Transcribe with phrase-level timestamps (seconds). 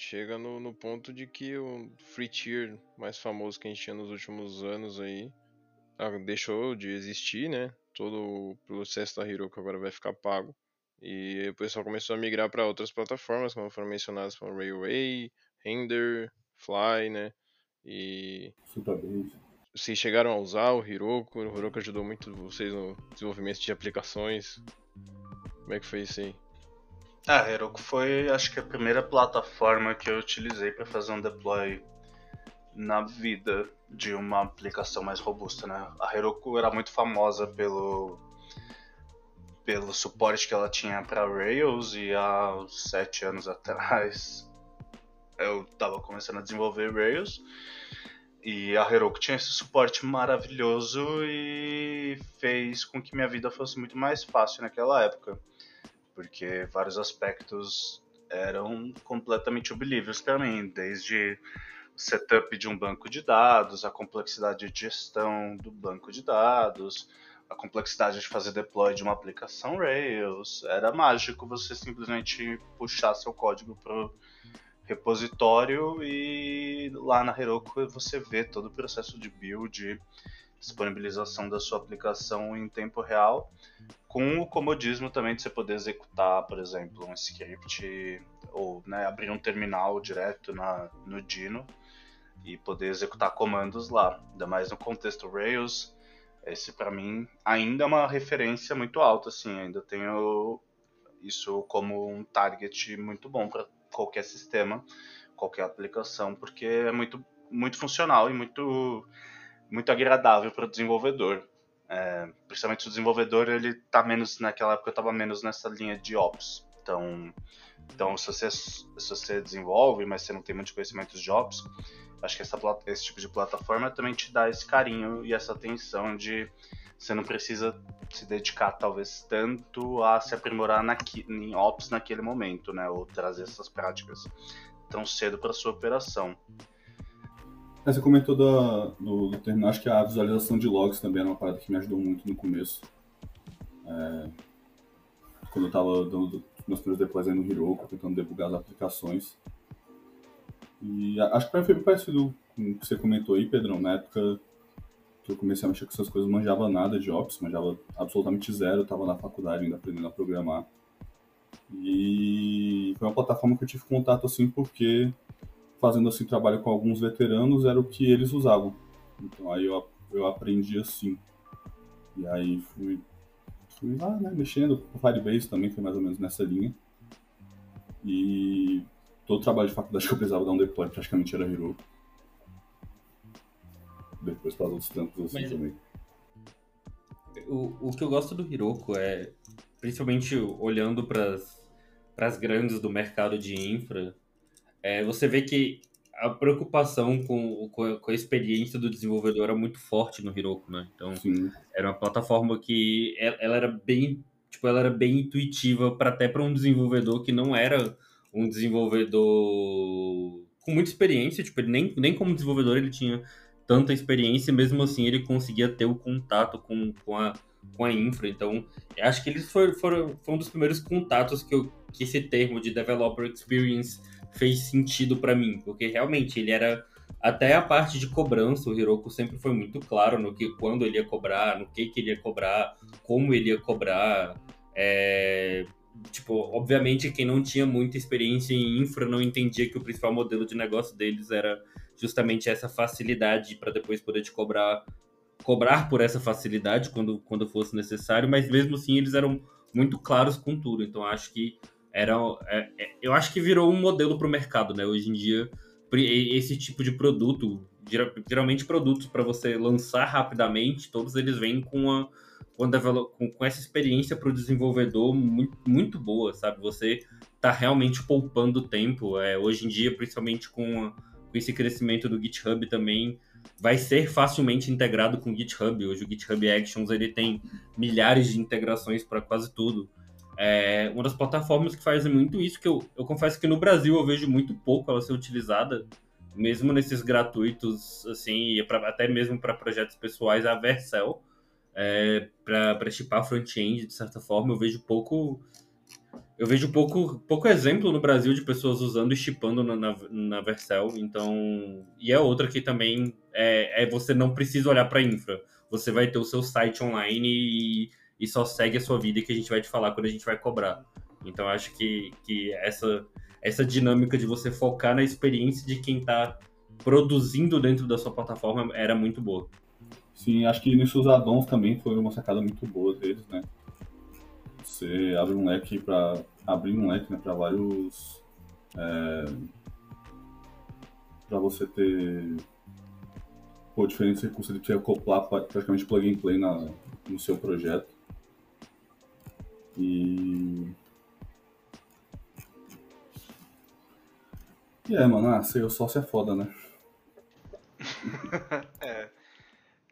[0.00, 3.94] chega no, no ponto de que o free tier mais famoso que a gente tinha
[3.94, 5.30] nos últimos anos aí
[5.98, 7.70] ah, deixou de existir, né?
[7.94, 10.56] Todo o processo da Heroku agora vai ficar pago.
[11.02, 15.30] E o pessoal começou a migrar para outras plataformas, como foram mencionadas como Railway,
[15.62, 17.32] Render, Fly, né?
[17.84, 18.54] E.
[19.74, 21.40] Vocês chegaram a usar o Heroku?
[21.40, 24.60] O Heroku ajudou muito vocês no desenvolvimento de aplicações.
[25.62, 26.34] Como é que foi isso aí?
[27.26, 31.20] Ah, a Heroku foi, acho que a primeira plataforma que eu utilizei para fazer um
[31.20, 31.84] deploy
[32.74, 35.86] na vida de uma aplicação mais robusta, né?
[36.00, 38.18] A Heroku era muito famosa pelo
[39.64, 44.50] pelo suporte que ela tinha para Rails e há sete anos atrás
[45.38, 47.40] eu estava começando a desenvolver Rails
[48.42, 53.96] e a Heroku tinha esse suporte maravilhoso e fez com que minha vida fosse muito
[53.96, 55.38] mais fácil naquela época
[56.14, 61.38] porque vários aspectos eram completamente obelíveis para mim, desde
[61.94, 67.08] o setup de um banco de dados, a complexidade de gestão do banco de dados,
[67.48, 70.62] a complexidade de fazer deploy de uma aplicação Rails.
[70.64, 74.14] Era mágico você simplesmente puxar seu código pro
[74.84, 80.00] repositório e lá na Heroku você vê todo o processo de build,
[80.60, 83.50] disponibilização da sua aplicação em tempo real
[84.10, 88.20] com o comodismo também de você poder executar, por exemplo, um script
[88.52, 91.64] ou né, abrir um terminal direto na, no Dino
[92.44, 95.96] e poder executar comandos lá, ainda mais no contexto Rails.
[96.44, 100.60] Esse para mim ainda é uma referência muito alta, assim, ainda tenho
[101.22, 104.84] isso como um target muito bom para qualquer sistema,
[105.36, 109.06] qualquer aplicação, porque é muito muito funcional e muito
[109.70, 111.42] muito agradável para o desenvolvedor.
[111.88, 116.16] É, principalmente o desenvolvedor, ele tá menos, naquela época eu estava menos nessa linha de
[116.16, 116.66] ops.
[116.82, 117.34] Então,
[117.92, 121.64] então se, você, se você desenvolve, mas você não tem muitos conhecimentos de ops,
[122.22, 126.16] acho que essa, esse tipo de plataforma também te dá esse carinho e essa atenção
[126.16, 126.50] de
[126.98, 127.74] você não precisa
[128.10, 130.84] se dedicar talvez tanto a se aprimorar
[131.28, 134.28] em ops naquele momento, né, ou trazer essas práticas
[134.90, 136.36] tão cedo para sua operação.
[137.84, 141.36] É, você comentou do, do terminal, acho que a visualização de logs também era uma
[141.36, 142.82] parada que me ajudou muito no começo.
[143.86, 144.30] É,
[145.50, 149.36] quando eu estava dando meus primeiros deploys aí no Heroku, tentando debugar as aplicações.
[150.82, 154.38] E acho que foi parecido com o que você comentou aí, Pedrão, na época
[155.22, 158.82] que eu comecei a mexer com essas coisas, manjava nada de Ops, manjava absolutamente zero,
[158.82, 160.66] estava na faculdade ainda aprendendo a programar.
[161.74, 165.12] E foi uma plataforma que eu tive contato assim porque
[165.80, 168.74] fazendo assim trabalho com alguns veteranos era o que eles usavam.
[169.20, 171.18] Então aí eu, eu aprendi assim.
[172.16, 173.00] E aí fui,
[173.78, 174.82] fui lá, né, mexendo.
[174.94, 176.74] O Firebase também foi mais ou menos nessa linha.
[178.04, 178.82] E
[179.26, 181.76] todo trabalho de faculdade que eu precisava dar um deploy praticamente era Hero.
[184.22, 185.74] Depois para outros trampos assim Mas, também.
[187.48, 189.32] O, o que eu gosto do Hiroko é,
[189.80, 191.36] principalmente olhando para
[192.18, 194.14] as grandes do mercado de infra,
[194.82, 195.80] é, você vê que
[196.20, 200.86] a preocupação com, com, a experiência do desenvolvedor era muito forte no Heroku, né?
[200.94, 201.50] Então, Sim.
[201.74, 206.28] era uma plataforma que ela, ela, era bem, tipo, ela era bem intuitiva para até
[206.28, 207.96] para um desenvolvedor que não era
[208.32, 213.22] um desenvolvedor com muita experiência, tipo, ele nem, nem como desenvolvedor ele tinha
[213.66, 217.32] tanta experiência, mesmo assim ele conseguia ter o contato com, com, a,
[217.76, 218.28] com a infra.
[218.28, 218.64] Então,
[219.00, 222.60] acho que eles foram, foram, foram um dos primeiros contatos que, eu, que esse termo
[222.60, 224.00] de developer experience
[224.32, 226.84] fez sentido para mim, porque realmente ele era
[227.20, 230.96] até a parte de cobrança, o Hiroko sempre foi muito claro no que quando ele
[230.96, 234.34] ia cobrar, no que, que ele ia cobrar, como ele ia cobrar.
[234.74, 235.66] É,
[236.10, 240.46] tipo, obviamente quem não tinha muita experiência em infra não entendia que o principal modelo
[240.46, 241.60] de negócio deles era
[241.96, 244.84] justamente essa facilidade para depois poder te cobrar
[245.42, 249.40] cobrar por essa facilidade quando, quando fosse necessário, mas mesmo assim eles eram
[249.72, 250.82] muito claros com tudo.
[250.82, 251.58] Então acho que
[251.92, 252.16] era
[252.48, 254.84] é, é, eu acho que virou um modelo para o mercado, né?
[254.84, 255.50] Hoje em dia
[255.92, 257.66] esse tipo de produto,
[258.28, 262.08] geralmente produtos para você lançar rapidamente, todos eles vêm com a
[263.16, 266.60] com, com, essa experiência para o desenvolvedor muito, muito boa, sabe?
[266.60, 267.00] Você
[267.34, 269.18] está realmente poupando tempo.
[269.18, 273.18] É, hoje em dia, principalmente com, a, com esse crescimento do GitHub também,
[273.58, 275.86] vai ser facilmente integrado com o GitHub.
[275.86, 277.40] Hoje o GitHub Actions ele tem
[277.78, 279.88] milhares de integrações para quase tudo.
[280.42, 283.94] É uma das plataformas que faz muito isso, que eu, eu confesso que no Brasil
[283.94, 285.86] eu vejo muito pouco ela ser utilizada,
[286.34, 291.22] mesmo nesses gratuitos, assim, e pra, até mesmo para projetos pessoais, a Vercel,
[291.74, 295.38] é, para chipar front-end, de certa forma, eu vejo pouco
[296.38, 300.40] eu vejo pouco, pouco exemplo no Brasil de pessoas usando e chipando na, na, na
[300.40, 301.84] Vercel, então...
[301.98, 305.38] E é outra que também é, é você não precisa olhar para infra.
[305.70, 307.90] Você vai ter o seu site online e,
[308.20, 310.24] e só segue a sua vida que a gente vai te falar quando a gente
[310.24, 310.84] vai cobrar.
[311.24, 313.06] Então acho que, que essa,
[313.40, 316.38] essa dinâmica de você focar na experiência de quem está
[316.84, 319.48] produzindo dentro da sua plataforma era muito boa.
[320.14, 323.42] Sim, acho que nesses addons também foi uma sacada muito boa deles, né?
[324.62, 328.22] Você abre um leque para abrir um leque né, para vários.
[328.76, 329.24] É,
[331.26, 332.36] para você ter
[333.74, 336.68] pô, diferentes recursos de acoplar praticamente plug and play na,
[337.08, 337.99] no seu projeto.
[339.80, 340.72] E.
[344.88, 346.52] E é, mano, ah, ser sócio é foda, né?